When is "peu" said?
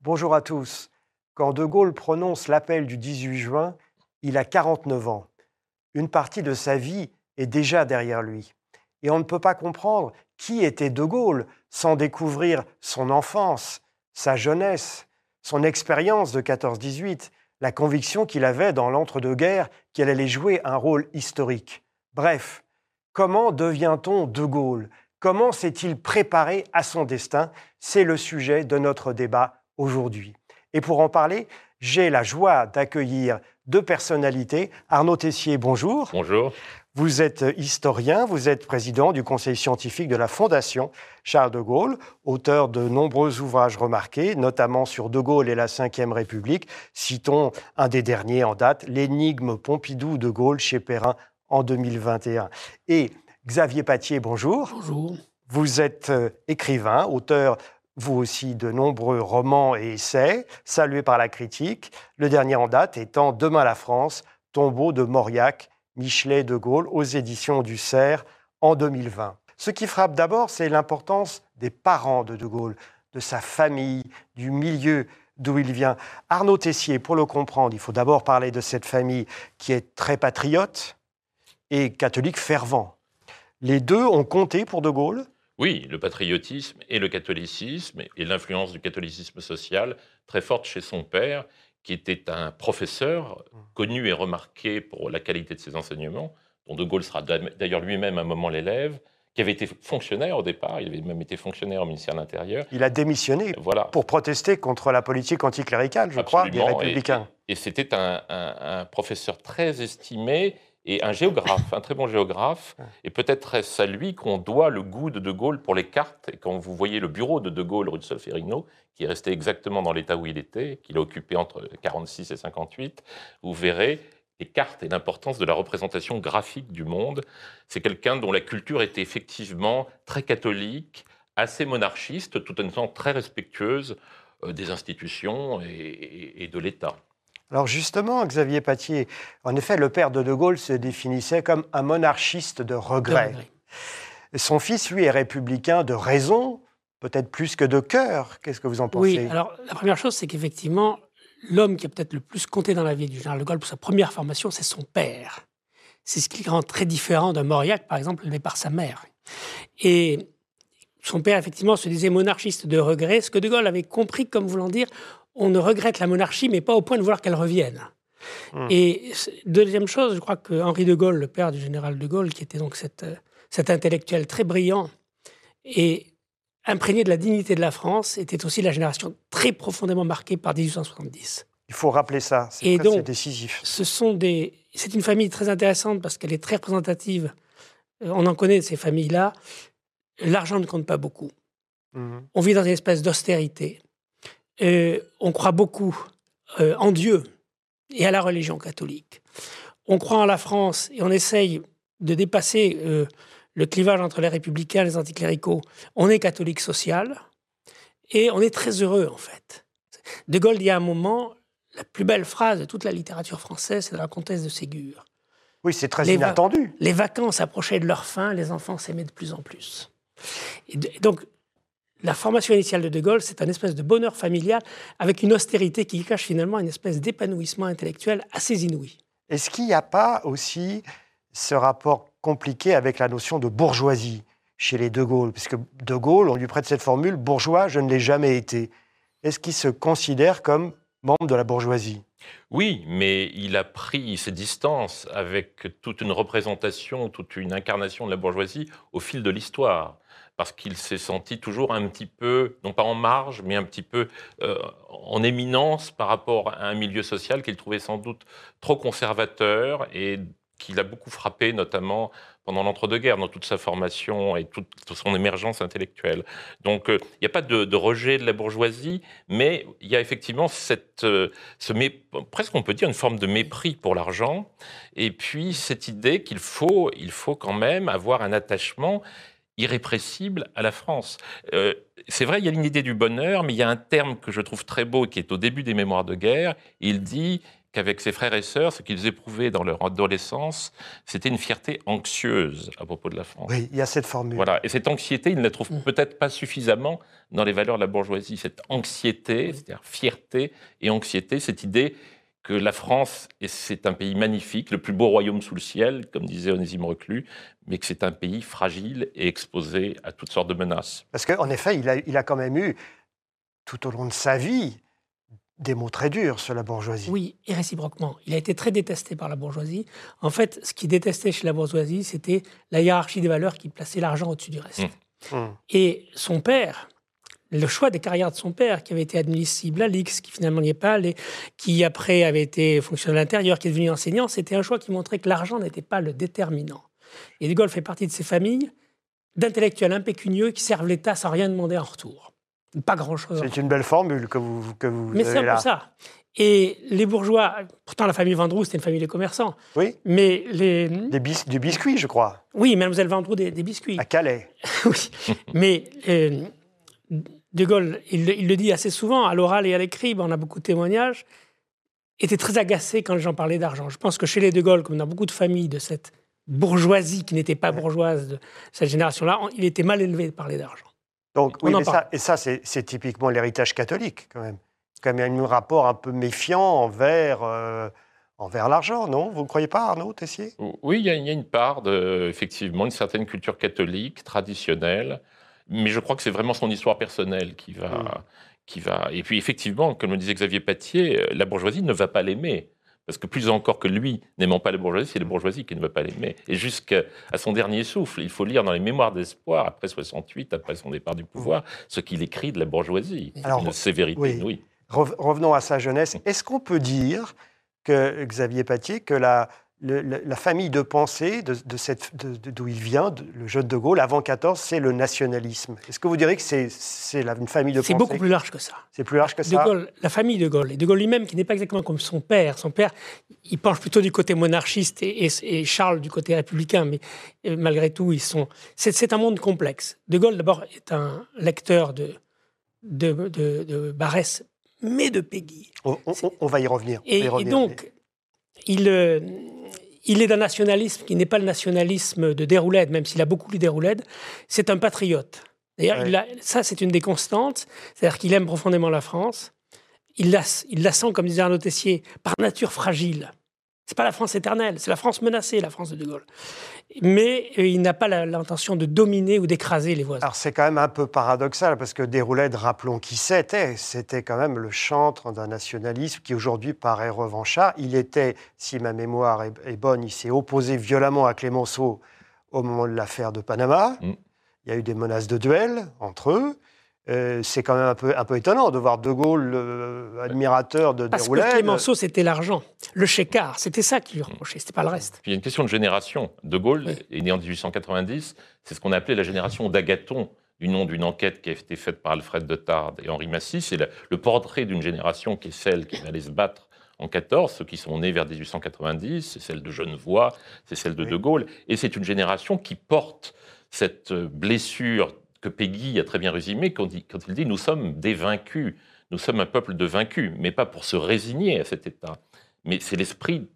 252.06-252.56, 253.82-254.08, 345.54-345.60, 375.94-376.10, 460.88-461.06, 477.94-478.16, 478.24-478.36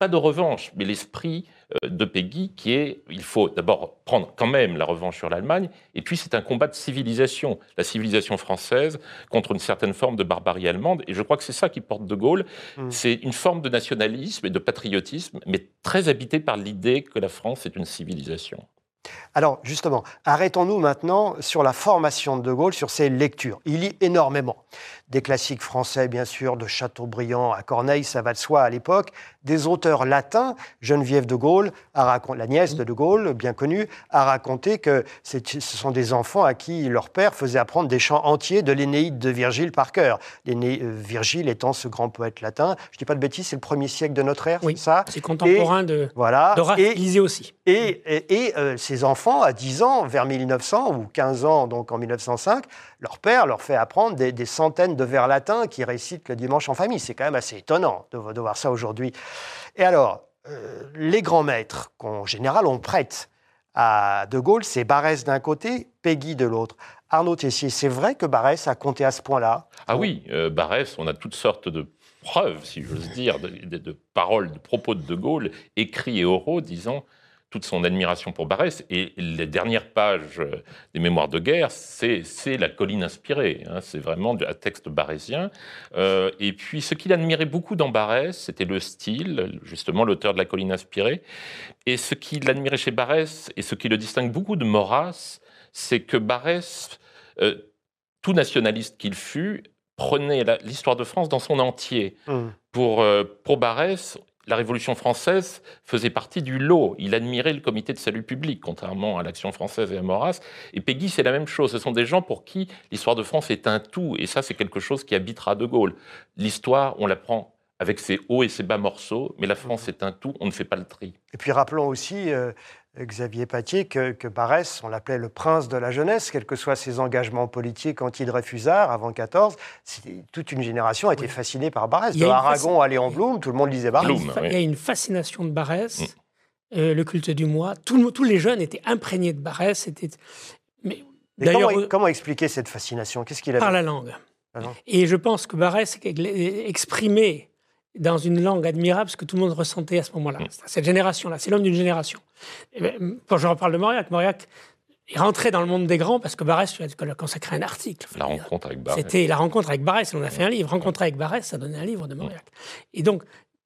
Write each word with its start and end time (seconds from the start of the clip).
pas 0.00 0.08
de 0.08 0.16
revanche, 0.16 0.72
mais 0.74 0.84
l'esprit 0.84 1.46
euh, 1.84 1.88
de 1.88 2.04
Peggy 2.04 2.52
qui 2.56 2.72
est 2.72 3.04
il 3.08 3.22
faut 3.22 3.48
d'abord 3.48 4.00
prendre 4.04 4.34
quand 4.34 4.48
même 4.48 4.76
la 4.76 4.84
revanche 4.84 5.18
sur 5.18 5.30
l'Allemagne, 5.30 5.70
et 5.94 6.02
puis 6.02 6.16
c'est 6.16 6.34
un 6.34 6.42
combat 6.42 6.66
de 6.66 6.74
civilisation, 6.74 7.60
la 7.78 7.84
civilisation 7.84 8.36
française 8.36 8.98
contre 9.30 9.52
une 9.52 9.60
certaine 9.60 9.94
forme 9.94 10.16
de 10.16 10.24
barbarie 10.24 10.66
allemande, 10.66 11.04
et 11.06 11.14
je 11.14 11.22
crois 11.22 11.36
que 11.36 11.44
c'est 11.44 11.52
ça 11.52 11.68
qui 11.68 11.80
porte 11.80 12.06
De 12.06 12.16
Gaulle. 12.16 12.44
Mmh. 12.76 12.90
C'est 12.90 13.14
une 13.14 13.32
forme 13.32 13.62
de 13.62 13.68
nationalisme 13.68 14.44
et 14.46 14.50
de 14.50 14.58
patriotisme, 14.58 15.38
mais 15.46 15.68
très 15.84 16.08
habité 16.08 16.40
par 16.40 16.56
l'idée 16.56 17.04
que 17.04 17.20
la 17.20 17.28
France 17.28 17.66
est 17.66 17.76
une 17.76 17.84
civilisation. 17.84 18.66
Alors 19.34 19.60
justement, 19.62 20.04
arrêtons-nous 20.24 20.78
maintenant 20.78 21.36
sur 21.40 21.62
la 21.62 21.72
formation 21.72 22.36
de 22.36 22.42
De 22.42 22.52
Gaulle, 22.52 22.74
sur 22.74 22.90
ses 22.90 23.08
lectures. 23.08 23.60
Il 23.64 23.80
lit 23.80 23.96
énormément. 24.00 24.56
Des 25.08 25.22
classiques 25.22 25.62
français, 25.62 26.08
bien 26.08 26.24
sûr, 26.24 26.56
de 26.56 26.66
Chateaubriand 26.66 27.52
à 27.52 27.62
Corneille, 27.62 28.02
ça 28.02 28.22
va 28.22 28.32
de 28.32 28.38
soi 28.38 28.62
à 28.62 28.70
l'époque. 28.70 29.10
Des 29.44 29.68
auteurs 29.68 30.04
latins, 30.04 30.56
Geneviève 30.80 31.26
de 31.26 31.36
Gaulle, 31.36 31.70
a 31.94 32.20
la 32.36 32.46
nièce 32.48 32.74
de 32.74 32.82
De 32.82 32.92
Gaulle, 32.92 33.32
bien 33.32 33.52
connue, 33.52 33.86
a 34.10 34.24
raconté 34.24 34.78
que 34.78 35.04
ce 35.22 35.38
sont 35.60 35.92
des 35.92 36.12
enfants 36.12 36.42
à 36.42 36.54
qui 36.54 36.88
leur 36.88 37.10
père 37.10 37.36
faisait 37.36 37.60
apprendre 37.60 37.88
des 37.88 38.00
chants 38.00 38.24
entiers 38.24 38.62
de 38.62 38.72
l'Énéide 38.72 39.20
de 39.20 39.30
Virgile 39.30 39.70
par 39.70 39.92
cœur. 39.92 40.18
Euh, 40.48 40.76
Virgile 40.82 41.48
étant 41.48 41.72
ce 41.72 41.86
grand 41.86 42.08
poète 42.08 42.40
latin. 42.40 42.74
Je 42.90 42.96
ne 42.96 42.98
dis 42.98 43.04
pas 43.04 43.14
de 43.14 43.20
bêtises, 43.20 43.46
c'est 43.46 43.56
le 43.56 43.60
premier 43.60 43.86
siècle 43.86 44.12
de 44.12 44.22
notre 44.22 44.48
ère, 44.48 44.58
oui, 44.64 44.76
ça 44.76 45.04
C'est 45.08 45.20
contemporain 45.20 45.84
de, 45.84 46.10
voilà, 46.16 46.54
de 46.56 47.20
aussi. 47.20 47.54
Et, 47.66 48.02
et, 48.06 48.56
euh, 48.56 48.76
ces 48.76 49.04
enfants, 49.04 49.42
à 49.42 49.52
10 49.52 49.82
ans, 49.82 50.06
vers 50.06 50.24
1900 50.24 50.96
ou 50.96 51.06
15 51.12 51.44
ans, 51.44 51.66
donc 51.68 51.92
en 51.92 51.98
1905, 51.98 52.64
leur 53.00 53.18
père 53.18 53.46
leur 53.46 53.62
fait 53.62 53.74
apprendre 53.74 54.16
des, 54.16 54.46
centaines 54.46 54.96
de 54.96 55.04
vers 55.04 55.28
latins 55.28 55.66
qui 55.66 55.84
récitent 55.84 56.28
le 56.28 56.36
dimanche 56.36 56.68
en 56.68 56.74
famille. 56.74 56.98
C'est 56.98 57.14
quand 57.14 57.24
même 57.24 57.34
assez 57.34 57.58
étonnant 57.58 58.06
de, 58.10 58.40
voir 58.40 58.56
ça 58.56 58.70
aujourd'hui. 58.70 59.12
Et 59.76 59.84
alors, 59.84 60.22
euh, 60.48 60.82
les 60.94 61.22
grands 61.22 61.42
maîtres, 61.42 61.92
qu'en 61.98 62.24
général 62.24 62.66
on 62.66 62.78
prête 62.78 63.28
à 63.74 64.26
De 64.30 64.38
Gaulle, 64.38 64.64
c'est 64.64 64.84
Barès 64.84 65.24
d'un 65.24 65.40
côté, 65.40 65.88
Peggy 66.02 66.34
de 66.34 66.46
l'autre. 66.46 66.76
Arnaud 67.10 67.36
Tessier, 67.36 67.70
c'est 67.70 67.88
vrai 67.88 68.14
que 68.14 68.26
Barès 68.26 68.66
a 68.66 68.74
compté 68.74 69.04
à 69.04 69.10
ce 69.10 69.22
point-là? 69.22 69.68
Ah 69.86 69.96
oui, 69.96 70.24
euh, 70.30 70.50
Barès, 70.50 70.98
on 70.98 71.06
a 71.06 71.14
toutes 71.14 71.34
sortes 71.34 71.68
de 71.68 71.86
preuves, 72.22 72.64
si 72.64 72.82
j'ose 72.82 73.10
dire, 73.10 73.38
de, 73.38 73.48
de, 73.48 73.96
paroles, 74.14 74.50
de 74.50 74.58
propos 74.58 74.94
de 74.94 75.02
De 75.02 75.14
Gaulle, 75.14 75.52
écrits 75.76 76.20
et 76.20 76.24
oraux, 76.24 76.60
disant 76.60 77.04
toute 77.56 77.64
son 77.64 77.84
admiration 77.84 78.32
pour 78.32 78.44
Barès. 78.44 78.84
Et 78.90 79.14
les 79.16 79.46
dernières 79.46 79.90
pages 79.90 80.42
des 80.92 81.00
Mémoires 81.00 81.28
de 81.28 81.38
guerre, 81.38 81.70
c'est 81.70 82.22
la 82.58 82.68
colline 82.68 83.02
inspirée. 83.02 83.64
Hein. 83.66 83.80
c'est 83.80 83.98
vraiment 83.98 84.36
un 84.46 84.52
texte 84.52 84.90
barésien. 84.90 85.50
Euh, 85.96 86.30
et 86.38 86.52
puis, 86.52 86.82
ce 86.82 86.94
qu'il 86.94 87.14
admirait 87.14 87.46
beaucoup 87.46 87.74
dans 87.74 87.88
Barès, 87.88 88.36
c'était 88.36 88.66
le 88.66 88.78
style, 88.78 89.58
justement, 89.62 90.04
l'auteur 90.04 90.34
de 90.34 90.38
la 90.38 90.44
colline 90.44 90.70
inspirée. 90.70 91.22
Et 91.86 91.96
ce 91.96 92.14
qu'il 92.14 92.50
admirait 92.50 92.76
chez 92.76 92.90
Barès, 92.90 93.50
et 93.56 93.62
ce 93.62 93.74
qui 93.74 93.88
le 93.88 93.96
distingue 93.96 94.30
beaucoup 94.30 94.56
de 94.56 94.66
Maurras, 94.66 95.40
c'est 95.72 96.00
que 96.00 96.18
Barès, 96.18 97.00
euh, 97.40 97.56
tout 98.20 98.34
nationaliste 98.34 98.98
qu'il 98.98 99.14
fut, 99.14 99.62
prenait 99.96 100.44
l'histoire 100.62 100.96
de 100.96 101.04
France 101.04 101.30
dans 101.30 101.38
son 101.38 101.58
entier. 101.58 102.16
Mmh. 102.26 102.48
Pour, 102.72 103.00
euh, 103.00 103.24
pour 103.44 103.56
Barès, 103.56 104.18
la 104.46 104.56
Révolution 104.56 104.94
française 104.94 105.62
faisait 105.84 106.10
partie 106.10 106.42
du 106.42 106.58
lot. 106.58 106.94
Il 106.98 107.14
admirait 107.14 107.52
le 107.52 107.60
comité 107.60 107.92
de 107.92 107.98
salut 107.98 108.22
public, 108.22 108.60
contrairement 108.60 109.18
à 109.18 109.22
l'Action 109.22 109.50
française 109.52 109.92
et 109.92 109.98
à 109.98 110.02
Maurras. 110.02 110.40
Et 110.72 110.80
Peggy, 110.80 111.08
c'est 111.08 111.22
la 111.22 111.32
même 111.32 111.46
chose. 111.46 111.72
Ce 111.72 111.78
sont 111.78 111.90
des 111.90 112.06
gens 112.06 112.22
pour 112.22 112.44
qui 112.44 112.68
l'histoire 112.90 113.16
de 113.16 113.22
France 113.22 113.50
est 113.50 113.66
un 113.66 113.80
tout. 113.80 114.14
Et 114.18 114.26
ça, 114.26 114.42
c'est 114.42 114.54
quelque 114.54 114.80
chose 114.80 115.04
qui 115.04 115.14
habitera 115.14 115.54
De 115.56 115.66
Gaulle. 115.66 115.94
L'histoire, 116.36 116.94
on 116.98 117.06
la 117.06 117.16
prend 117.16 117.56
avec 117.78 117.98
ses 117.98 118.20
hauts 118.28 118.42
et 118.42 118.48
ses 118.48 118.62
bas 118.62 118.78
morceaux, 118.78 119.34
mais 119.38 119.46
la 119.46 119.54
France 119.54 119.88
est 119.88 120.02
un 120.02 120.12
tout, 120.12 120.34
on 120.40 120.46
ne 120.46 120.50
fait 120.50 120.64
pas 120.64 120.76
le 120.76 120.84
tri. 120.84 121.14
Et 121.34 121.36
puis 121.36 121.52
rappelons 121.52 121.86
aussi, 121.86 122.32
euh, 122.32 122.52
Xavier 122.98 123.46
Patier 123.46 123.84
que, 123.84 124.12
que 124.12 124.28
Barès, 124.28 124.82
on 124.82 124.88
l'appelait 124.88 125.18
le 125.18 125.28
prince 125.28 125.68
de 125.68 125.76
la 125.76 125.90
jeunesse, 125.90 126.30
quels 126.30 126.46
que 126.46 126.56
soient 126.56 126.76
ses 126.76 126.98
engagements 126.98 127.46
politiques 127.46 128.02
anti-Dreyfusard 128.02 128.90
avant 128.90 129.12
14. 129.12 129.56
Toute 130.32 130.52
une 130.52 130.62
génération 130.62 131.08
a 131.08 131.12
été 131.12 131.28
fascinée 131.28 131.70
par 131.70 131.88
Barès. 131.88 132.16
De 132.16 132.24
Aragon 132.26 132.80
à 132.80 132.88
Léon 132.88 133.10
Blum, 133.10 133.40
tout 133.40 133.50
le 133.50 133.56
monde 133.56 133.72
lisait 133.72 133.90
Barès. 133.90 134.18
Il 134.44 134.52
y 134.52 134.56
a 134.56 134.60
une 134.60 134.76
fascination 134.76 135.44
de 135.44 135.50
Barès, 135.50 136.00
mm. 136.00 136.04
euh, 136.78 136.94
le 136.94 137.04
culte 137.04 137.30
du 137.30 137.44
moi. 137.44 137.74
tous 137.84 138.24
les 138.24 138.38
jeunes 138.38 138.60
étaient 138.60 138.82
imprégnés 138.84 139.32
de 139.32 139.40
Barès. 139.40 139.88
Mais, 140.82 141.04
comment, 141.52 141.86
comment, 141.88 142.06
expliquer 142.06 142.48
cette 142.48 142.68
fascination? 142.68 143.24
Qu'est-ce 143.24 143.42
qu'il 143.42 143.56
Par 143.58 143.72
la 143.72 143.82
langue. 143.82 144.14
Et 144.86 145.06
je 145.06 145.16
pense 145.16 145.46
que 145.46 145.56
Barès 145.56 145.98
exprimait 146.02 147.50
dans 147.98 148.18
une 148.18 148.42
langue 148.42 148.66
admirable 148.66 149.10
ce 149.10 149.16
que 149.16 149.24
tout 149.24 149.36
le 149.36 149.42
monde 149.42 149.52
ressentait 149.52 149.98
à 149.98 150.02
ce 150.02 150.12
moment-là. 150.12 150.40
Mm. 150.40 150.48
Cette 150.66 150.84
génération-là, 150.84 151.38
c'est 151.38 151.50
l'homme 151.50 151.62
d'une 151.62 151.74
génération. 151.74 152.20
Ben, 152.80 153.18
quand 153.28 153.38
je 153.38 153.46
reparle 153.46 153.72
de 153.72 153.78
Mauriac, 153.78 154.10
Mauriac 154.10 154.48
est 155.08 155.18
rentré 155.18 155.50
dans 155.50 155.60
le 155.60 155.66
monde 155.66 155.86
des 155.86 155.98
grands 155.98 156.20
parce 156.20 156.36
que 156.36 156.44
Barès 156.44 156.78
lui 156.78 156.84
a 156.84 157.14
consacré 157.14 157.56
un 157.56 157.62
article. 157.62 158.06
La 158.16 158.24
rencontre 158.24 158.66
avec 158.66 158.82
Barès. 158.82 159.02
C'était 159.02 159.26
la 159.26 159.36
rencontre 159.36 159.68
avec 159.68 159.82
Barès. 159.82 160.12
On 160.14 160.22
a 160.22 160.30
fait 160.30 160.42
un 160.42 160.48
livre. 160.48 160.70
Rencontre 160.70 161.02
avec 161.02 161.16
Barès, 161.16 161.46
ça 161.46 161.58
donnait 161.58 161.78
un 161.78 161.84
livre 161.84 162.08
de 162.08 162.14
mm. 162.14 162.18
Mauriac. 162.18 162.44
Et 162.92 163.02
donc, 163.02 163.22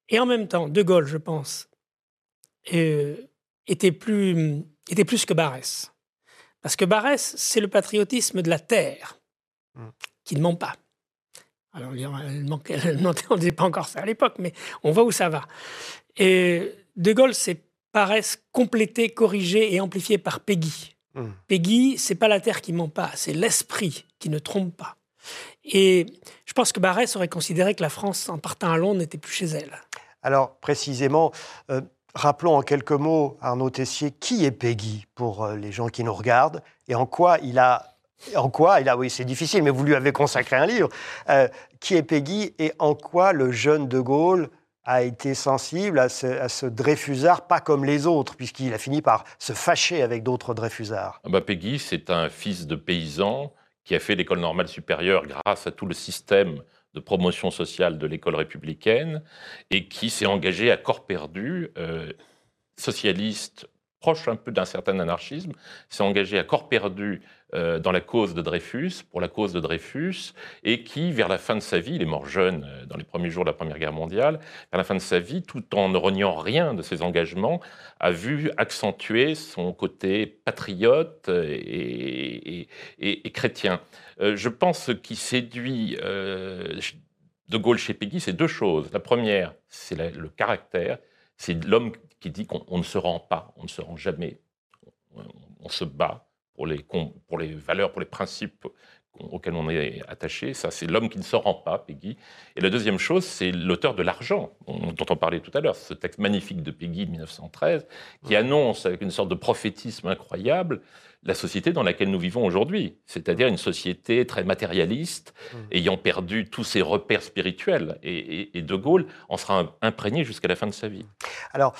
et 0.09 0.19
en 0.19 0.25
même 0.25 0.47
temps, 0.47 0.67
De 0.67 0.81
Gaulle, 0.81 1.05
je 1.05 1.17
pense, 1.17 1.69
euh, 2.73 3.15
était, 3.67 3.91
plus, 3.91 4.63
était 4.89 5.05
plus 5.05 5.25
que 5.25 5.33
Barès. 5.33 5.91
Parce 6.61 6.75
que 6.75 6.85
Barès, 6.85 7.33
c'est 7.37 7.59
le 7.59 7.67
patriotisme 7.67 8.41
de 8.41 8.49
la 8.49 8.59
terre, 8.59 9.17
mm. 9.75 9.87
qui 10.25 10.35
ne 10.35 10.41
ment 10.41 10.55
pas. 10.55 10.75
Alors, 11.73 11.91
on 11.91 11.95
ne 11.95 13.37
disait 13.37 13.51
pas 13.51 13.63
encore 13.63 13.87
ça 13.87 14.01
à 14.01 14.05
l'époque, 14.05 14.35
mais 14.39 14.53
on 14.83 14.91
voit 14.91 15.03
où 15.03 15.11
ça 15.11 15.29
va. 15.29 15.43
Et 16.17 16.73
De 16.95 17.13
Gaulle 17.13 17.33
s'est 17.33 17.61
paraissent 17.91 18.41
complété, 18.51 19.09
corrigé 19.09 19.73
et 19.73 19.81
amplifié 19.81 20.17
par 20.17 20.39
Peggy. 20.39 20.95
Mmh. 21.13 21.25
Peggy, 21.47 21.97
c'est 21.97 22.15
pas 22.15 22.27
la 22.27 22.39
terre 22.39 22.61
qui 22.61 22.73
ment 22.73 22.87
pas, 22.87 23.11
c'est 23.15 23.33
l'esprit 23.33 24.05
qui 24.19 24.29
ne 24.29 24.39
trompe 24.39 24.75
pas. 24.75 24.95
Et 25.63 26.05
je 26.45 26.53
pense 26.53 26.71
que 26.71 26.79
Barrès 26.79 27.15
aurait 27.15 27.27
considéré 27.27 27.75
que 27.75 27.83
la 27.83 27.89
France, 27.89 28.29
en 28.29 28.37
partant 28.37 28.71
à 28.71 28.77
Londres, 28.77 28.99
n'était 28.99 29.17
plus 29.17 29.33
chez 29.33 29.45
elle. 29.47 29.71
Alors, 30.23 30.55
précisément, 30.57 31.31
euh, 31.69 31.81
rappelons 32.15 32.55
en 32.55 32.61
quelques 32.61 32.91
mots, 32.91 33.37
Arnaud 33.41 33.69
Tessier, 33.69 34.11
qui 34.11 34.45
est 34.45 34.51
Peggy 34.51 35.05
pour 35.15 35.43
euh, 35.43 35.55
les 35.55 35.71
gens 35.71 35.87
qui 35.89 36.03
nous 36.03 36.13
regardent 36.13 36.63
et 36.87 36.95
en 36.95 37.05
quoi 37.05 37.37
il 37.43 37.59
a 37.59 37.90
en 38.35 38.49
quoi, 38.49 38.81
et 38.81 38.83
là 38.83 38.97
oui 38.97 39.09
c'est 39.09 39.25
difficile, 39.25 39.63
mais 39.63 39.69
vous 39.69 39.83
lui 39.83 39.95
avez 39.95 40.11
consacré 40.11 40.55
un 40.55 40.65
livre, 40.65 40.89
euh, 41.29 41.47
qui 41.79 41.95
est 41.95 42.03
Peggy 42.03 42.53
et 42.59 42.73
en 42.79 42.95
quoi 42.95 43.33
le 43.33 43.51
jeune 43.51 43.87
De 43.87 43.99
Gaulle 43.99 44.49
a 44.83 45.03
été 45.03 45.35
sensible 45.35 45.99
à 45.99 46.09
ce, 46.09 46.65
Dreyfusard, 46.65 47.47
pas 47.47 47.59
comme 47.59 47.85
les 47.85 48.07
autres, 48.07 48.35
puisqu'il 48.35 48.73
a 48.73 48.77
fini 48.77 49.01
par 49.01 49.25
se 49.37 49.53
fâcher 49.53 50.01
avec 50.01 50.23
d'autres 50.23 50.53
Dreyfusards? 50.53 51.21
Ah 51.23 51.29
bah 51.29 51.41
Peggy, 51.41 51.77
c'est 51.77 52.09
un 52.09 52.29
fils 52.29 52.65
de 52.65 52.75
paysan 52.75 53.53
qui 53.83 53.95
a 53.95 53.99
fait 53.99 54.15
l'école 54.15 54.39
normale 54.39 54.67
supérieure 54.67 55.25
grâce 55.27 55.67
à 55.67 55.71
tout 55.71 55.85
le 55.85 55.93
système 55.93 56.61
de 56.93 56.99
promotion 56.99 57.51
sociale 57.51 57.97
de 57.97 58.07
l'école 58.07 58.35
républicaine 58.35 59.23
et 59.69 59.87
qui 59.87 60.09
s'est 60.09 60.25
engagé 60.25 60.71
à 60.71 60.77
corps 60.77 61.05
perdu, 61.05 61.69
euh, 61.77 62.11
socialiste, 62.77 63.67
proche 63.99 64.27
un 64.27 64.35
peu 64.35 64.51
d'un 64.51 64.65
certain 64.65 64.99
anarchisme, 64.99 65.53
s'est 65.89 66.03
engagé 66.03 66.37
à 66.37 66.43
corps 66.43 66.67
perdu 66.67 67.21
euh, 67.53 67.79
dans 67.79 67.91
la 67.91 67.99
cause 67.99 68.33
de 68.33 68.41
Dreyfus, 68.41 69.03
pour 69.09 69.19
la 69.19 69.27
cause 69.27 69.51
de 69.51 69.59
Dreyfus, 69.59 70.33
et 70.63 70.83
qui, 70.83 71.11
vers 71.11 71.27
la 71.27 71.37
fin 71.37 71.55
de 71.55 71.59
sa 71.59 71.79
vie, 71.79 71.95
il 71.95 72.01
est 72.01 72.05
mort 72.05 72.25
jeune 72.25 72.63
euh, 72.63 72.85
dans 72.85 72.95
les 72.95 73.03
premiers 73.03 73.29
jours 73.29 73.43
de 73.43 73.49
la 73.49 73.53
Première 73.53 73.77
Guerre 73.77 73.91
mondiale, 73.91 74.39
vers 74.71 74.77
la 74.77 74.85
fin 74.85 74.95
de 74.95 74.99
sa 74.99 75.19
vie, 75.19 75.41
tout 75.41 75.75
en 75.75 75.89
ne 75.89 75.97
reniant 75.97 76.35
rien 76.35 76.73
de 76.73 76.81
ses 76.81 77.01
engagements, 77.01 77.59
a 77.99 78.11
vu 78.11 78.51
accentuer 78.55 79.35
son 79.35 79.73
côté 79.73 80.25
patriote 80.25 81.29
et, 81.29 82.69
chrétien. 83.33 83.81
Euh, 84.21 84.37
je 84.37 84.47
pense 84.47 84.91
qu'il 85.03 85.17
séduit 85.17 85.97
De 85.97 87.57
Gaulle 87.57 87.77
chez 87.77 87.93
Peggy, 87.93 88.21
c'est 88.21 88.33
deux 88.33 88.47
choses. 88.47 88.89
La 88.93 89.01
première, 89.01 89.53
c'est 89.67 89.97
le 89.97 90.29
caractère, 90.29 90.99
c'est 91.35 91.65
l'homme 91.65 91.91
qui 92.21 92.29
dit 92.29 92.45
qu'on 92.45 92.77
ne 92.77 92.83
se 92.83 92.97
rend 92.97 93.19
pas, 93.19 93.53
on 93.57 93.63
ne 93.63 93.67
se 93.67 93.81
rend 93.81 93.97
jamais, 93.97 94.39
on 95.59 95.69
se 95.69 95.83
bat 95.83 96.30
pour 96.53 96.67
les, 96.67 96.85
pour 97.27 97.37
les 97.37 97.53
valeurs, 97.53 97.91
pour 97.91 98.01
les 98.01 98.07
principes 98.07 98.67
auxquels 99.19 99.53
on 99.53 99.69
est 99.69 100.01
attaché. 100.07 100.53
Ça, 100.53 100.71
c'est 100.71 100.87
l'homme 100.87 101.09
qui 101.09 101.17
ne 101.17 101.23
se 101.23 101.35
rend 101.35 101.53
pas, 101.53 101.77
Peggy. 101.77 102.17
Et 102.55 102.61
la 102.61 102.69
deuxième 102.69 102.97
chose, 102.97 103.25
c'est 103.25 103.51
l'auteur 103.51 103.95
de 103.95 104.03
L'argent, 104.03 104.51
dont 104.67 105.05
on 105.09 105.15
parlait 105.15 105.39
tout 105.39 105.51
à 105.53 105.61
l'heure, 105.61 105.75
ce 105.75 105.93
texte 105.93 106.19
magnifique 106.19 106.63
de 106.63 106.71
Peggy 106.71 107.05
de 107.05 107.11
1913, 107.11 107.85
qui 108.25 108.35
annonce 108.35 108.85
avec 108.85 109.01
une 109.01 109.11
sorte 109.11 109.29
de 109.29 109.35
prophétisme 109.35 110.07
incroyable 110.07 110.81
la 111.23 111.35
société 111.35 111.71
dans 111.71 111.83
laquelle 111.83 112.09
nous 112.09 112.17
vivons 112.17 112.43
aujourd'hui, 112.43 112.97
c'est-à-dire 113.05 113.47
une 113.47 113.57
société 113.57 114.25
très 114.25 114.43
matérialiste, 114.43 115.35
ayant 115.71 115.95
perdu 115.95 116.49
tous 116.49 116.63
ses 116.63 116.81
repères 116.81 117.21
spirituels. 117.21 117.99
Et, 118.01 118.57
et 118.57 118.61
De 118.63 118.75
Gaulle 118.75 119.05
en 119.29 119.37
sera 119.37 119.77
imprégné 119.83 120.23
jusqu'à 120.23 120.47
la 120.47 120.55
fin 120.55 120.65
de 120.65 120.73
sa 120.73 120.87
vie. 120.87 121.05
Alors, 121.53 121.75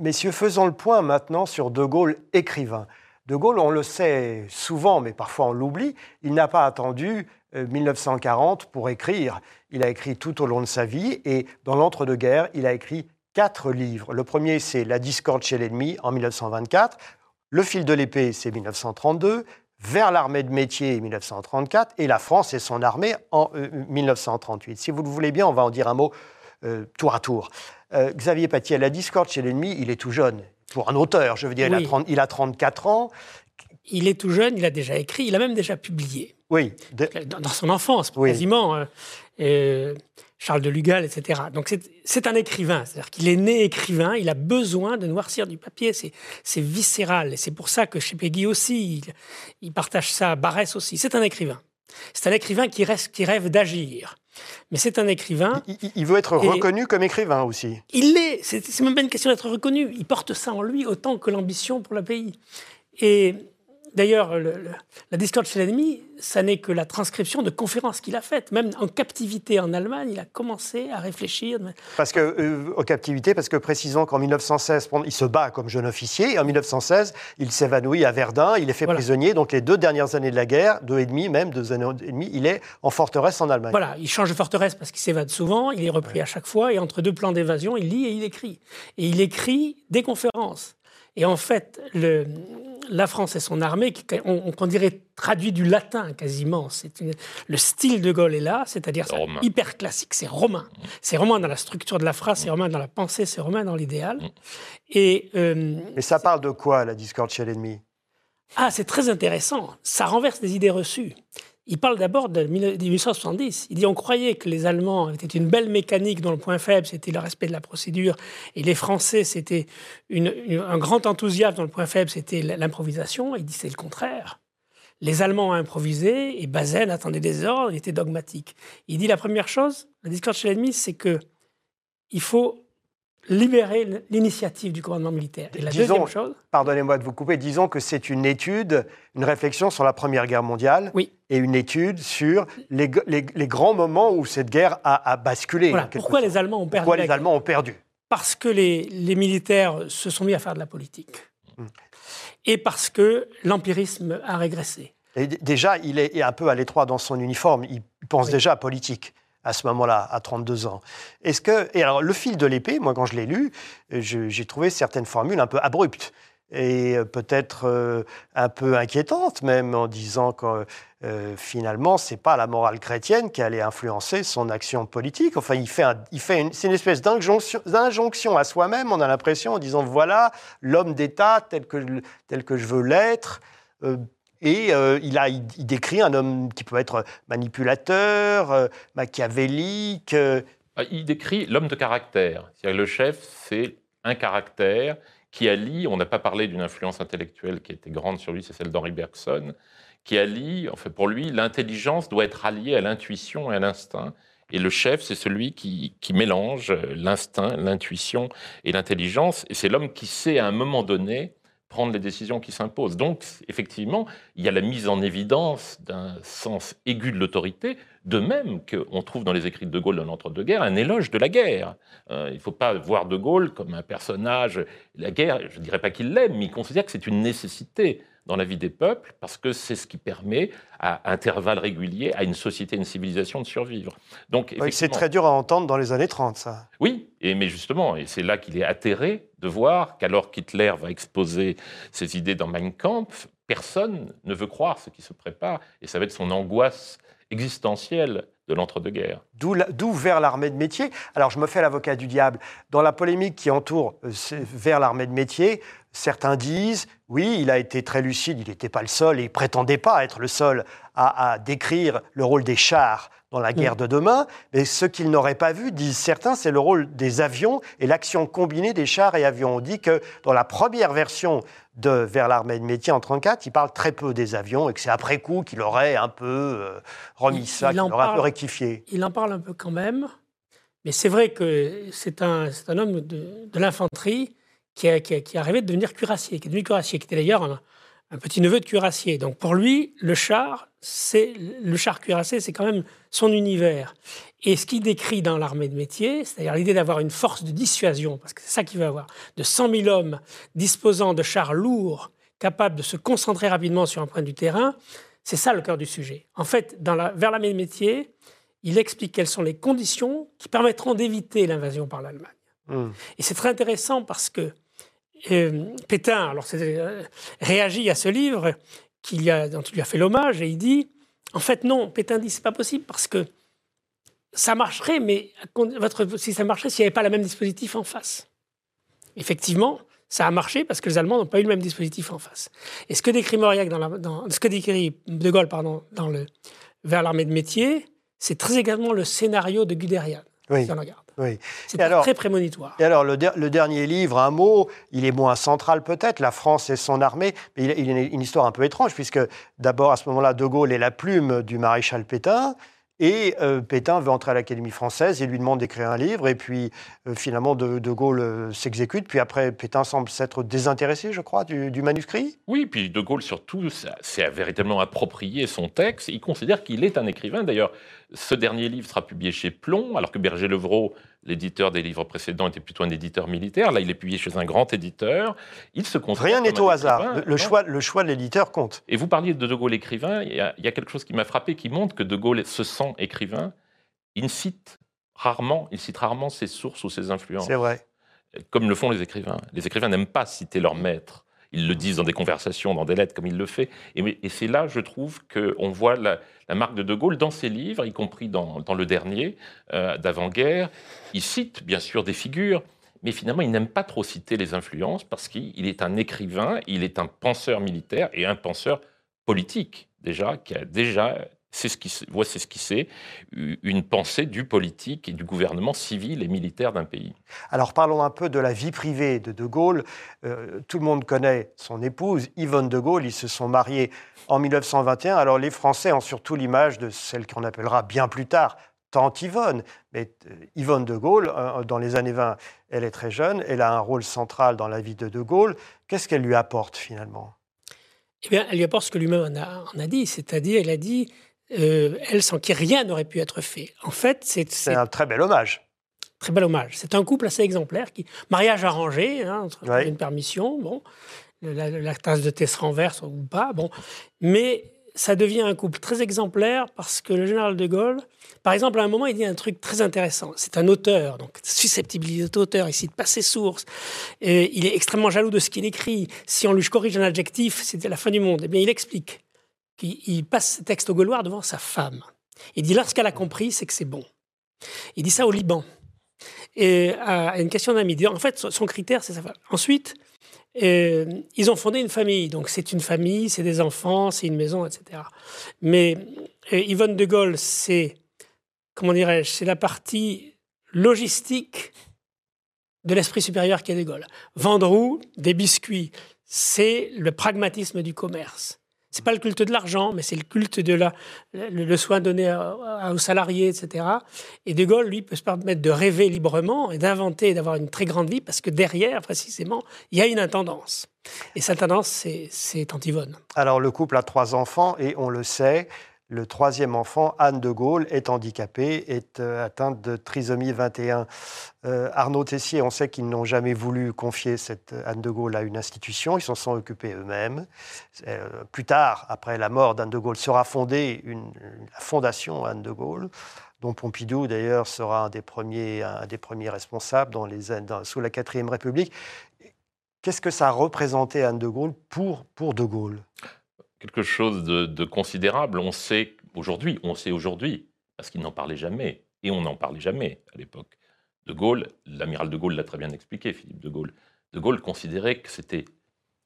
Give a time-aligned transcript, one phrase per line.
[0.00, 2.88] messieurs, faisons le point maintenant sur De Gaulle écrivain.
[3.30, 5.94] De Gaulle, on le sait souvent, mais parfois on l'oublie,
[6.24, 9.40] il n'a pas attendu 1940 euh, pour écrire.
[9.70, 13.06] Il a écrit tout au long de sa vie et dans l'entre-deux-guerres, il a écrit
[13.32, 14.12] quatre livres.
[14.14, 16.98] Le premier, c'est La discorde chez l'ennemi en 1924.
[17.50, 19.46] Le fil de l'épée, c'est 1932.
[19.78, 21.94] Vers l'armée de métier, 1934.
[21.98, 24.72] Et La France et son armée en 1938.
[24.72, 26.12] Euh, si vous le voulez bien, on va en dire un mot
[26.64, 27.48] euh, tour à tour.
[27.92, 31.54] Xavier Paty, La discorde chez l'ennemi, il est tout jeune pour un auteur, je veux
[31.54, 31.84] dire, il, a Oui.
[31.84, 33.10] 30 il a 34 ans.
[33.92, 36.36] Il est tout jeune, il a déjà écrit, il a même déjà publié.
[36.48, 38.30] Oui, de- dans, dans son enfance, Oui.
[38.30, 38.74] quasiment.
[38.76, 38.84] euh,
[39.40, 39.94] euh,
[40.42, 41.38] Charles de Lugal, etc.
[41.52, 41.74] Donc
[42.04, 45.92] c'est- un écrivain, c'est-à-dire qu'il est né écrivain, il a besoin de noircir du papier,
[45.92, 46.12] c'est
[46.44, 47.34] c'est viscéral.
[47.34, 49.12] Et c'est pour ça que chez Peggy aussi, il,
[49.60, 50.96] il partage ça, Barès aussi.
[50.96, 51.60] C'est un écrivain.
[52.14, 54.14] C'est un écrivain qui, reste, qui rêve d'agir.
[54.70, 55.62] Mais c'est un écrivain,
[55.96, 57.80] il, veut être reconnu comme écrivain aussi.
[57.92, 60.86] il l'est, c'est c'est même pas une question d'être reconnu, il porte ça en lui
[60.86, 62.32] autant que l'ambition pour le pays.
[63.00, 63.34] Et
[63.94, 64.70] d'ailleurs, le- le-
[65.10, 68.52] la discorde chez l'ennemi, ça n'est que la transcription de conférences qu'il a faites.
[68.52, 71.58] Même en captivité en Allemagne, il a commencé à réfléchir.
[71.96, 75.68] Parce que, euh, aux captivités, parce que précisons qu'en 1916, pendant- il se bat comme
[75.68, 78.98] jeune officier, et en 1916, il s'évanouit à Verdun, il est fait Voilà.
[78.98, 81.86] prisonnier, donc les deux dernières années de la guerre, deux et demi même, deux années
[82.02, 83.70] et demie, il est en forteresse en Allemagne.
[83.72, 86.72] Voilà, il change de forteresse parce qu'il s'évade souvent, il est repris à chaque fois,
[86.72, 88.58] et entre deux plans d'évasion, il lit et il écrit.
[88.98, 90.76] Et il écrit des conférences.
[91.16, 92.26] Et en fait, le-
[92.88, 97.12] la France et son armée, qui, on, on dirait traduit du latin quasiment, c'est une-
[97.46, 100.66] le style de Gaulle est là, c'est-à-dire c'est hyper classique, c'est romain.
[101.02, 103.64] C'est romain dans la structure de la phrase, c'est romain dans la pensée, c'est romain
[103.64, 104.18] dans l'idéal.
[104.88, 107.80] Et euh, Mais ça parle de quoi, la discorde chez l'ennemi?
[108.56, 109.76] Ah, c'est très intéressant.
[109.82, 111.14] Ça renverse des idées reçues.
[111.72, 113.68] Il parle d'abord de 1870.
[113.70, 116.84] Il dit on croyait que les Allemands étaient une belle mécanique dont le point faible
[116.86, 118.16] c'était le respect de la procédure,
[118.56, 119.66] et les Français c'était
[120.12, 123.36] un grand enthousiasme dont le point faible c'était l'improvisation.
[123.36, 124.40] Il dit c'est le contraire.
[125.00, 128.54] Les Allemands ont improvisé et Bazaine attendait des ordres, il était dogmatique.
[128.88, 131.20] Il dit la première chose, la discorde chez l'ennemi, c'est que
[132.10, 132.66] il faut
[133.28, 135.50] libérer l'initiative du commandement militaire.
[135.54, 139.24] Et la Disons- deuxième chose, Pardonnez-moi de vous couper, disons que c'est une étude, une
[139.24, 141.12] réflexion sur la Première Guerre mondiale, Oui.
[141.30, 145.16] Et une étude sur les, g- les- les grands moments où cette guerre a, a
[145.16, 145.70] basculé.
[145.70, 147.74] voilà, pourquoi les Allemands ont perdu Pourquoi les Allemands ont perdu
[148.08, 151.16] Parce que les, les militaires se sont mis à faire de la politique.
[151.56, 151.66] Hmm.
[152.44, 154.94] Et parce que l'empirisme a régressé.
[155.16, 157.64] Et déjà, il est un peu à l'étroit dans son uniforme.
[157.64, 158.32] Il pense Oui.
[158.32, 160.80] déjà à politique à ce moment-là, à 32 ans.
[161.22, 163.52] Est-ce que et alors le fil de l'épée, moi quand je l'ai lu,
[163.90, 166.12] j'ai trouvé certaines formules un peu abruptes
[166.52, 168.02] et euh, peut-être euh,
[168.34, 170.66] un peu inquiétantes même en disant que
[171.02, 175.36] euh, finalement c'est pas la morale chrétienne qui allait influencer son action politique.
[175.36, 178.92] Enfin, il fait, une, une espèce d'injonction, à soi-même.
[178.92, 183.40] On a l'impression en disant voilà l'homme d'État tel que tel que je veux l'être.
[183.82, 183.96] euh,
[184.42, 190.14] et euh, il, décrit un homme qui peut être manipulateur, euh, machiavélique.
[190.76, 192.50] Ah, Il décrit l'homme de caractère.
[192.64, 194.96] Le chef, c'est un caractère
[195.30, 198.52] qui allie, on n'a pas parlé d'une influence intellectuelle qui était grande sur lui, c'est
[198.52, 199.54] celle d'Henri Bergson,
[200.04, 204.14] qui allie, en fait, pour lui, l'intelligence doit être alliée à l'intuition et à l'instinct.
[204.52, 208.28] Et le chef, c'est celui qui, qui mélange l'instinct, l'intuition
[208.64, 209.44] et l'intelligence.
[209.48, 211.34] Et c'est l'homme qui sait, à un moment donné,
[211.70, 212.96] prendre les décisions qui s'imposent.
[212.96, 218.18] Donc, effectivement, il y a la mise en évidence d'un sens aigu de l'autorité, de
[218.18, 221.28] même qu'on trouve dans les écrits de De Gaulle dans l'entre-deux-guerres un éloge de la
[221.28, 221.76] guerre.
[222.10, 224.64] Euh, il ne faut pas voir De Gaulle comme un personnage.
[224.96, 228.02] La guerre, je ne dirais pas qu'il l'aime, mais il considère que c'est une nécessité
[228.26, 232.22] dans la vie des peuples, parce que c'est ce qui permet, à intervalles réguliers, à
[232.22, 233.96] une société, une civilisation de survivre.
[234.28, 236.68] Donc, oui, c'est très dur à entendre dans les années 30, ça.
[236.80, 240.90] oui, et, mais justement, et c'est là qu'il est atterré de voir qu'alors qu'Hitler va
[240.90, 241.56] exposer
[241.92, 245.98] ses idées dans Mein Kampf, personne ne veut croire ce qui se prépare, et ça
[245.98, 246.98] va être son angoisse
[247.30, 249.20] existentielle de l'entre-deux-guerres.
[249.34, 250.90] D'où vers l'armée de métier.
[251.14, 252.38] Alors, je me fais l'avocat du diable.
[252.70, 254.10] Dans la polémique qui entoure euh,
[254.52, 258.82] vers l'armée de métier, certains disent oui, il a été très lucide, il n'était pas
[258.82, 263.10] le seul et il prétendait pas être le seul à décrire le rôle des chars
[263.30, 264.26] dans la guerre de demain.
[264.52, 268.26] Mais ce qu'il n'aurait pas vu, disent certains, c'est le rôle des avions et l'action
[268.26, 269.56] combinée des chars et avions.
[269.56, 271.40] On dit que dans la première version
[271.76, 274.80] de Vers l'armée de métier en 34, il parle très peu des avions et que
[274.80, 276.80] c'est après coup qu'il aurait un peu euh,
[277.14, 278.84] remis Il- ça, il qu'il aurait un peu rectifié.
[278.92, 280.08] Il en parle un peu quand même,
[280.84, 284.36] mais c'est vrai que c'est un, homme de, de l'infanterie
[284.74, 287.16] qui, a- qui, qui est arrivé de devenir cuirassier, qui est devenu cuirassier, qui était
[287.16, 287.60] d'ailleurs un,
[288.10, 289.18] un petit neveu de cuirassier.
[289.18, 293.94] Donc pour lui, le char, c'est le char cuirassé, c'est quand même son univers.
[294.42, 298.18] Et ce qu'il décrit dans l'armée de métier, c'est-à-dire l'idée d'avoir une force de dissuasion,
[298.18, 300.20] parce que c'est ça qu'il veut avoir, de 100 000 hommes
[300.54, 304.74] disposant de chars lourds, capables de se concentrer rapidement sur un point du terrain,
[305.22, 306.26] c'est ça le cœur du sujet.
[306.34, 308.14] En fait, dans la, vers l'armée de métier,
[308.62, 312.32] il explique quelles sont les conditions qui permettront d'éviter l'invasion par l'Allemagne.
[312.66, 312.90] Hmm.
[313.18, 314.52] Et c'est très intéressant parce que
[315.30, 317.02] euh, Pétain alors, euh,
[317.40, 318.54] réagit à ce livre
[319.02, 320.90] qu'il y a, dont il lui a fait l'hommage et il dit
[321.32, 323.26] en fait non, Pétain dit c'est pas possible parce que
[324.32, 327.82] ça marcherait, mais votre, si ça marcherait, s'il n'y avait pas le même dispositif en
[327.82, 328.28] face.
[329.16, 329.80] Effectivement,
[330.12, 332.50] Ça a marché parce que les Allemands n'ont pas eu le même dispositif en face.
[332.88, 336.08] Et ce que décrit Mauriac dans, la, dans ce que décrit De Gaulle pardon, dans
[336.08, 336.26] le
[336.82, 337.86] vers l'armée de métier,
[338.18, 340.22] c'est très également le scénario de Guderian.
[340.50, 340.64] Oui.
[340.64, 341.04] Si on regarde.
[341.20, 341.38] Oui.
[341.66, 342.74] C'est très prémonitoire.
[342.78, 346.30] Et alors, le, der- le dernier livre, un mot, il est moins central peut-être, la
[346.30, 349.20] France et son armée, mais il, il a une histoire un peu étrange, puisque
[349.58, 352.54] d'abord, à ce moment-là, De Gaulle est la plume du maréchal Pétain,
[353.02, 356.34] et euh, Pétain veut entrer à l'Académie française, il lui demande d'écrire un livre, et
[356.34, 356.70] puis
[357.08, 361.44] euh, finalement, De, De Gaulle euh, s'exécute, puis après, Pétain semble s'être désintéressé, je crois,
[361.44, 362.36] du, du manuscrit.
[362.46, 366.08] Oui, puis De Gaulle, surtout, s'est véritablement approprié son texte.
[366.08, 367.42] Il considère qu'il est un écrivain.
[367.42, 367.72] D'ailleurs,
[368.12, 372.60] ce dernier livre sera publié chez Plomb, alors que Berger-Levrault, l'éditeur des livres précédents, était
[372.60, 373.72] plutôt un éditeur militaire.
[373.72, 375.36] Là, il est publié chez un grand éditeur.
[375.74, 377.22] Il se Rien n'est au hasard.
[377.26, 378.82] Le, choix, le choix de l'éditeur compte.
[378.88, 380.22] Et vous parliez de De Gaulle écrivain.
[380.22, 382.16] Il y a, il y a quelque chose qui m'a frappé, qui montre que De
[382.16, 383.52] Gaulle se sent écrivain.
[384.14, 384.78] Il cite
[385.14, 387.86] rarement, il cite rarement ses sources ou ses influences C'est vrai.
[388.50, 389.38] comme le font les écrivains.
[389.52, 391.26] Les écrivains n'aiment pas citer leur maître.
[391.52, 393.70] Ils le disent dans des conversations, dans des lettres, comme il le fait.
[393.96, 397.48] Et, c'est là, je trouve, qu'on voit la, la marque de De Gaulle dans ses
[397.48, 399.36] livres, y compris dans, dans le dernier,
[399.72, 400.70] euh, d'avant-guerre.
[401.12, 402.62] Il cite, bien sûr, des figures,
[403.02, 406.84] mais finalement, il n'aime pas trop citer les influences parce qu'il est un écrivain, il
[406.84, 408.80] est un penseur militaire et un penseur
[409.24, 412.88] politique, déjà, qui a déjà, c'est ce qui, voit, c'est ce qui sait,
[413.32, 417.14] une pensée du politique et du gouvernement civil et militaire d'un pays.
[417.50, 419.84] Alors parlons un peu de la vie privée de De Gaulle.
[420.24, 423.04] Euh, tout le monde connaît son épouse, Yvonne De Gaulle.
[423.04, 423.90] Ils se sont mariés
[424.28, 425.16] en 1921.
[425.16, 428.56] Alors les Français ont surtout l'image de celle qu'on appellera bien plus tard
[428.90, 429.62] Tante Yvonne.
[429.92, 432.36] Mais euh, Yvonne De Gaulle, euh, dans les années 20,
[432.70, 433.44] elle est très jeune.
[433.48, 435.56] Elle a un rôle central dans la vie de De Gaulle.
[435.88, 437.34] Qu'est-ce qu'elle lui apporte finalement?
[438.22, 440.68] Eh bien, elle lui apporte ce que lui-même en a, en a dit, c'est-à-dire, elle
[440.68, 441.10] a dit,
[441.58, 443.74] euh, elle sans qui rien n'aurait pu être fait.
[443.82, 445.62] En fait, c'est C'est un très bel hommage.
[446.18, 446.72] très bel hommage.
[446.76, 449.88] C'est un couple assez exemplaire, qui mariage arrangé, hein, entre Ouais.
[449.88, 450.82] une permission, bon,
[451.42, 453.70] la, la tasse de thé se renverse ou pas, bon,
[454.20, 458.00] mais ça devient un couple très exemplaire parce que le général de Gaulle,
[458.42, 460.32] par exemple, à un moment, il dit un truc très intéressant.
[460.36, 463.64] C'est un auteur, donc susceptibilité d'auteur, il cite pas ses sources,
[464.20, 466.08] et il est extrêmement jaloux de ce qu'il écrit.
[466.26, 468.42] Si on lui corrige un adjectif, c'est la fin du monde.
[468.44, 469.20] Eh bien, il explique
[469.82, 472.02] il passe ses textes au Gaulois devant sa femme.
[472.56, 474.04] Il dit lorsqu'elle a compris, c'est que c'est bon.
[474.96, 475.64] Il dit ça au Liban.
[476.56, 478.06] Et à une question d'un midi.
[478.06, 479.34] En fait, son- son critère, c'est sa femme.
[479.50, 479.94] Ensuite,
[480.62, 482.28] euh, ils ont fondé une famille.
[482.28, 485.02] Donc, c'est une famille, c'est des enfants, c'est une maison, etc.
[485.62, 485.96] Mais
[486.52, 487.96] euh, Yvonne de Gaulle, c'est,
[488.74, 490.34] comment dirais-je, c'est la partie
[490.72, 491.72] logistique
[492.84, 494.06] de l'esprit supérieur qui est de Gaulle.
[494.34, 495.90] Vendroux, des biscuits,
[496.24, 498.59] c'est le pragmatisme du commerce.
[498.90, 500.92] C'est pas le culte de l'argent, mais c'est le culte de la,
[501.32, 502.36] le, soin donné
[502.90, 503.84] aux salariés, etc.
[504.46, 507.68] Et De Gaulle, lui, peut se permettre de rêver librement et d'inventer et d'avoir une
[507.70, 510.88] très grande vie parce que derrière, précisément, il y a une intendance.
[511.36, 512.28] Et cette tendance, c'est-
[512.84, 513.16] Yvonne.
[513.36, 515.68] Alors le couple a trois enfants et on le sait,
[516.10, 521.06] le troisième enfant, Anne de Gaulle, est handicapée, est euh, atteinte de trisomie 21.
[521.64, 525.36] Euh, Arnaud Tessier, on sait qu'ils n'ont jamais voulu confier cette euh, Anne de Gaulle
[525.36, 527.46] à une institution, ils s'en sont occupés eux-mêmes.
[528.50, 531.32] Plus tard, après la mort d'Anne de Gaulle, sera fondée une,
[531.72, 533.08] la fondation Anne de Gaulle
[533.60, 535.84] dont Pompidou d'ailleurs sera un des premiers,
[536.48, 537.40] responsables dans les,
[537.84, 538.90] sous la quatrième République.
[540.02, 543.02] Qu'est-ce que ça a représenté Anne de Gaulle pour, pour de Gaulle?
[543.80, 545.58] Quelque chose de, considérable.
[545.58, 547.66] On sait aujourd'hui, on sait aujourd'hui,
[547.96, 550.78] parce qu'il n'en parlait jamais, et on n'en parlait jamais à l'époque.
[551.26, 553.92] De Gaulle, l'amiral de Gaulle l'a très bien expliqué, Philippe de Gaulle.
[554.32, 555.64] De Gaulle considérait que c'était,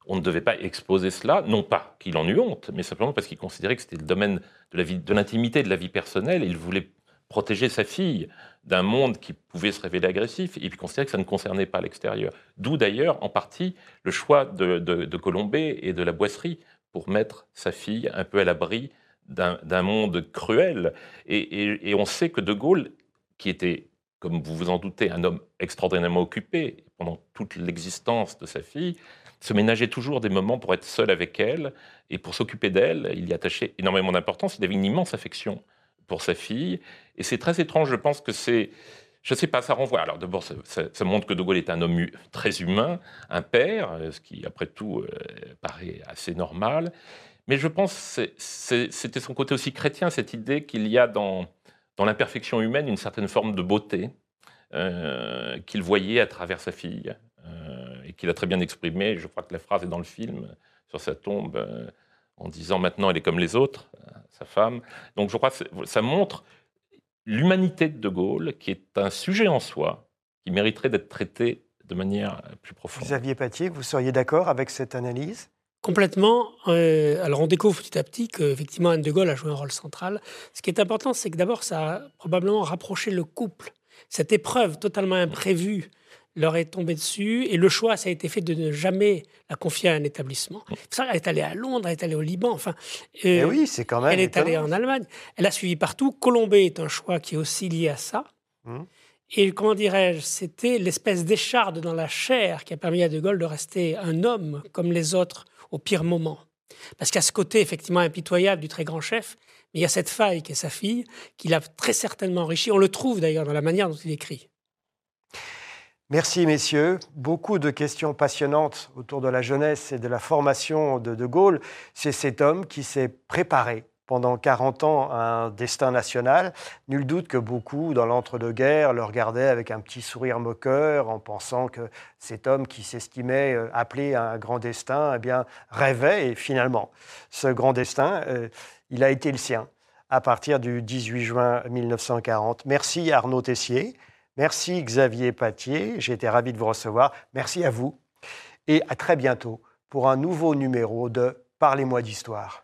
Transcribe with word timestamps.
on 0.06 0.16
ne 0.16 0.20
devait 0.20 0.40
pas 0.40 0.58
exposer 0.58 1.10
cela, 1.10 1.42
non 1.42 1.62
pas 1.62 1.96
qu'il 1.98 2.16
en 2.16 2.28
eût 2.28 2.38
honte, 2.38 2.70
mais 2.74 2.82
simplement 2.82 3.12
parce 3.12 3.26
qu'il 3.26 3.38
considérait 3.38 3.76
que 3.76 3.82
c'était 3.82 3.96
le 3.96 4.06
domaine 4.06 4.40
de 4.72 5.14
l'intimité, 5.14 5.62
de 5.62 5.70
la 5.70 5.76
vie 5.76 5.88
personnelle. 5.88 6.42
et 6.42 6.46
Il 6.46 6.56
voulait 6.56 6.90
protéger 7.28 7.68
sa 7.68 7.84
fille 7.84 8.28
d'un 8.64 8.82
monde 8.82 9.18
qui 9.18 9.32
pouvait 9.32 9.72
se 9.72 9.80
révéler 9.80 10.06
agressif, 10.06 10.56
et 10.56 10.68
puis 10.68 10.78
considérait 10.78 11.06
que 11.06 11.10
ça 11.10 11.18
ne 11.18 11.24
concernait 11.24 11.66
pas 11.66 11.80
l'extérieur. 11.80 12.32
D'où 12.56 12.76
d'ailleurs, 12.76 13.22
en 13.22 13.28
partie, 13.28 13.74
le 14.02 14.10
choix 14.10 14.44
de, 14.44 14.78
de, 14.78 15.04
de 15.04 15.16
Colombet 15.16 15.78
et 15.82 15.92
de 15.92 16.02
la 16.02 16.12
Boisserie 16.12 16.60
pour 16.94 17.08
mettre 17.08 17.48
sa 17.54 17.72
fille 17.72 18.08
un 18.14 18.22
peu 18.22 18.38
à 18.38 18.44
l'abri 18.44 18.90
d'un 19.26 19.82
monde 19.82 20.30
cruel. 20.30 20.94
Et- 21.26 21.90
et 21.90 21.94
on 21.96 22.04
sait 22.04 22.30
que 22.30 22.40
De 22.40 22.52
Gaulle, 22.52 22.92
qui 23.36 23.48
était, 23.48 23.88
comme 24.20 24.40
vous 24.40 24.56
vous 24.56 24.70
en 24.70 24.78
doutez, 24.78 25.10
un 25.10 25.24
homme 25.24 25.40
extraordinairement 25.58 26.20
occupé 26.20 26.84
pendant 26.96 27.18
toute 27.34 27.56
l'existence 27.56 28.38
de 28.38 28.46
sa 28.46 28.62
fille, 28.62 28.96
se 29.40 29.52
ménageait 29.52 29.88
toujours 29.88 30.20
des 30.20 30.28
moments 30.28 30.58
pour 30.60 30.72
être 30.72 30.84
seul 30.84 31.10
avec 31.10 31.40
elle 31.40 31.72
et 32.10 32.18
pour 32.18 32.36
s'occuper 32.36 32.70
d'elle. 32.70 33.12
Il 33.16 33.28
y 33.28 33.34
attachait 33.34 33.74
énormément 33.78 34.12
d'importance. 34.12 34.56
Il 34.58 34.64
avait 34.64 34.74
une 34.74 34.84
immense 34.84 35.14
affection 35.14 35.64
pour 36.06 36.22
sa 36.22 36.34
fille. 36.34 36.78
Et 37.16 37.24
c'est 37.24 37.38
très 37.38 37.60
étrange, 37.60 37.90
je 37.90 37.96
pense 37.96 38.20
que 38.20 38.30
c'est... 38.32 38.70
Je 39.24 39.32
ne 39.32 39.38
sais 39.38 39.46
pas, 39.46 39.62
ça 39.62 39.72
renvoie. 39.74 40.00
Alors 40.02 40.18
d'abord, 40.18 40.42
ça, 40.44 40.54
ça- 40.92 41.04
montre 41.04 41.26
que 41.26 41.32
De 41.32 41.42
Gaulle 41.42 41.56
est 41.56 41.70
un 41.70 41.80
homme 41.80 42.06
très 42.30 42.60
humain, 42.60 43.00
un 43.30 43.40
père, 43.42 43.92
euh, 43.92 44.10
ce 44.12 44.20
qui, 44.20 44.44
après 44.46 44.66
tout, 44.66 45.00
euh, 45.00 45.08
paraît 45.62 46.02
assez 46.06 46.34
normal. 46.34 46.92
Mais 47.48 47.56
je 47.56 47.66
pense 47.66 48.16
que 48.16 48.30
c'était 48.38 49.20
son 49.20 49.32
côté 49.34 49.54
aussi 49.54 49.72
chrétien, 49.72 50.10
cette 50.10 50.34
idée 50.34 50.64
qu'il 50.66 50.86
y 50.88 50.98
a 50.98 51.06
dans, 51.06 51.46
dans 51.96 52.04
l'imperfection 52.04 52.60
humaine 52.60 52.86
une 52.86 52.98
certaine 52.98 53.28
forme 53.28 53.54
de 53.54 53.62
beauté 53.62 54.10
euh, 54.74 55.58
qu'il 55.60 55.82
voyait 55.82 56.20
à 56.20 56.26
travers 56.26 56.60
sa 56.60 56.70
fille 56.72 57.14
et 58.06 58.12
qu'il 58.14 58.28
a 58.30 58.34
très 58.34 58.46
bien 58.46 58.60
exprimé. 58.60 59.16
Je 59.18 59.26
crois 59.26 59.42
que 59.42 59.52
la 59.52 59.58
phrase 59.58 59.82
est 59.82 59.88
dans 59.88 59.98
le 59.98 60.04
film, 60.04 60.54
sur 60.88 61.00
sa 61.00 61.14
tombe, 61.14 61.58
en 62.36 62.48
disant 62.48 62.78
maintenant 62.78 63.10
elle 63.10 63.16
est 63.18 63.22
comme 63.22 63.38
les 63.38 63.56
autres, 63.56 63.90
sa 64.30 64.44
femme. 64.44 64.80
Donc 65.16 65.30
je 65.30 65.36
crois 65.36 65.50
que 65.50 65.56
ça 65.84 66.00
montre 66.02 66.44
l'humanité 67.26 67.88
de 67.88 67.98
De 67.98 68.08
Gaulle, 68.08 68.54
qui 68.58 68.70
est 68.70 68.96
un 68.96 69.10
sujet 69.10 69.48
en 69.48 69.60
soi, 69.60 70.08
qui 70.44 70.52
mériterait 70.52 70.90
d'être 70.90 71.08
traité 71.08 71.66
de 71.84 71.94
manière 71.94 72.42
plus 72.62 72.74
profonde. 72.74 73.04
Xavier 73.04 73.34
Patier, 73.34 73.68
vous 73.68 73.82
seriez 73.82 74.12
d'accord 74.12 74.48
avec 74.48 74.70
cette 74.70 74.94
analyse? 74.94 75.50
Complètement. 75.82 76.48
Euh, 76.68 77.22
alors 77.22 77.42
on 77.42 77.46
découvre 77.46 77.78
petit 77.82 77.98
à 77.98 78.04
petit 78.04 78.28
qu'effectivement 78.28 78.88
Anne 78.90 79.02
de 79.02 79.10
Gaulle 79.10 79.28
a 79.28 79.34
joué 79.34 79.50
un 79.50 79.54
rôle 79.54 79.70
central. 79.70 80.22
Ce 80.54 80.62
qui 80.62 80.70
est 80.70 80.80
important, 80.80 81.12
c'est 81.12 81.30
que 81.30 81.36
d'abord 81.36 81.62
ça 81.62 81.96
a 81.96 82.00
probablement 82.16 82.62
rapproché 82.62 83.10
le 83.10 83.22
couple. 83.22 83.70
Cette 84.08 84.32
épreuve 84.32 84.78
totalement 84.78 85.16
imprévue 85.16 85.90
leur 86.36 86.56
est 86.56 86.66
tombée 86.66 86.94
dessus 86.94 87.46
et 87.46 87.56
le 87.56 87.68
choix, 87.68 87.96
ça 87.96 88.08
a 88.08 88.12
été 88.12 88.28
fait 88.28 88.40
de 88.40 88.54
ne 88.54 88.72
jamais 88.72 89.22
la 89.48 89.56
confier 89.56 89.90
à 89.90 89.94
un 89.94 90.04
établissement. 90.04 90.64
Ça, 90.90 91.06
elle 91.10 91.16
est 91.16 91.28
allée 91.28 91.42
à 91.42 91.54
Londres, 91.54 91.88
elle 91.88 91.92
est 91.92 92.02
allée 92.02 92.14
au 92.14 92.20
Liban, 92.20 92.50
enfin. 92.50 92.74
Euh, 93.24 93.40
eh 93.40 93.44
oui, 93.44 93.66
c'est 93.66 93.84
quand 93.84 94.00
même. 94.00 94.12
Elle 94.12 94.20
est 94.20 94.36
allée 94.36 94.56
en 94.56 94.72
Allemagne. 94.72 95.04
Elle 95.36 95.46
a 95.46 95.50
suivi 95.50 95.76
partout. 95.76 96.12
Colombey 96.12 96.66
est 96.66 96.80
un 96.80 96.88
choix 96.88 97.20
qui 97.20 97.36
est 97.36 97.38
aussi 97.38 97.68
lié 97.68 97.88
à 97.88 97.96
ça. 97.96 98.24
Hum. 98.66 98.86
Et 99.36 99.52
comment 99.52 99.74
dirais-je, 99.74 100.20
c'était 100.20 100.78
l'espèce 100.78 101.24
d'écharde 101.24 101.80
dans 101.80 101.94
la 101.94 102.08
chair 102.08 102.64
qui 102.64 102.74
a 102.74 102.76
permis 102.76 103.02
à 103.02 103.08
De 103.08 103.20
Gaulle 103.20 103.38
de 103.38 103.44
rester 103.44 103.96
un 103.96 104.22
homme 104.22 104.62
comme 104.72 104.92
les 104.92 105.14
autres 105.14 105.46
au 105.70 105.78
pire 105.78 106.04
moment. 106.04 106.38
Parce 106.98 107.10
qu'à 107.10 107.20
ce 107.20 107.32
côté 107.32 107.60
effectivement 107.60 108.00
impitoyable 108.00 108.60
du 108.60 108.68
très 108.68 108.84
grand 108.84 109.00
chef, 109.00 109.36
mais 109.72 109.80
il 109.80 109.82
y 109.82 109.86
a 109.86 109.88
cette 109.88 110.10
faille 110.10 110.42
qui 110.42 110.52
est 110.52 110.56
sa 110.56 110.70
fille, 110.70 111.04
qui 111.36 111.48
l'a 111.48 111.60
très 111.60 111.92
certainement 111.92 112.42
enrichi. 112.42 112.70
On 112.70 112.78
le 112.78 112.88
trouve 112.88 113.20
d'ailleurs 113.20 113.44
dans 113.44 113.52
la 113.52 113.62
manière 113.62 113.88
dont 113.88 113.98
il 114.04 114.10
écrit. 114.10 114.48
Merci 116.10 116.44
messieurs. 116.44 116.98
Beaucoup 117.14 117.58
de 117.58 117.70
questions 117.70 118.12
passionnantes 118.12 118.90
autour 118.94 119.22
de 119.22 119.28
la 119.28 119.40
jeunesse 119.40 119.90
et 119.90 119.98
de 119.98 120.06
la 120.06 120.18
formation 120.18 120.98
de 120.98 121.14
De 121.14 121.24
Gaulle. 121.24 121.60
C'est 121.94 122.12
cet 122.12 122.42
homme 122.42 122.66
qui 122.66 122.82
s'est 122.82 123.08
préparé 123.08 123.84
pendant 124.06 124.36
40 124.36 124.84
ans 124.84 125.10
un 125.12 125.48
destin 125.48 125.90
national. 125.90 126.52
Nul 126.88 127.06
doute 127.06 127.26
que 127.26 127.38
beaucoup, 127.38 127.94
dans 127.94 128.04
l'entre-deux-guerres, 128.04 128.92
le 128.92 129.02
regardaient 129.02 129.48
avec 129.48 129.70
un 129.70 129.80
petit 129.80 130.02
sourire 130.02 130.40
moqueur 130.40 131.08
en 131.08 131.18
pensant 131.18 131.68
que 131.68 131.88
cet 132.18 132.46
homme 132.46 132.66
qui 132.66 132.82
s'estimait 132.82 133.54
euh, 133.54 133.70
appelé 133.72 134.14
à 134.14 134.24
un 134.24 134.36
grand 134.36 134.58
destin 134.58 135.14
eh 135.16 135.18
bien, 135.18 135.46
rêvait. 135.70 136.28
Et 136.28 136.34
finalement, 136.34 136.90
ce 137.30 137.48
grand 137.48 137.72
destin, 137.72 138.20
euh, 138.26 138.50
il 138.90 139.02
a 139.04 139.08
été 139.08 139.32
le 139.32 139.38
sien 139.38 139.68
à 140.10 140.20
partir 140.20 140.60
du 140.60 140.82
18 140.82 141.20
juin 141.22 141.62
1940. 141.70 142.66
Merci 142.66 143.10
Arnaud 143.10 143.40
Tessier. 143.40 143.96
Merci 144.36 144.82
Xavier 144.82 145.32
Patier. 145.32 146.00
J'ai 146.00 146.12
été 146.12 146.28
ravi 146.28 146.52
de 146.52 146.58
vous 146.58 146.66
recevoir. 146.66 147.12
Merci 147.34 147.64
à 147.64 147.70
vous. 147.70 148.00
Et 148.66 148.82
à 148.88 148.96
très 148.96 149.16
bientôt 149.16 149.62
pour 149.88 150.08
un 150.08 150.16
nouveau 150.16 150.54
numéro 150.54 151.08
de 151.08 151.44
Parlez-moi 151.58 152.02
d'histoire. 152.02 152.63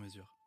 mesure. 0.00 0.39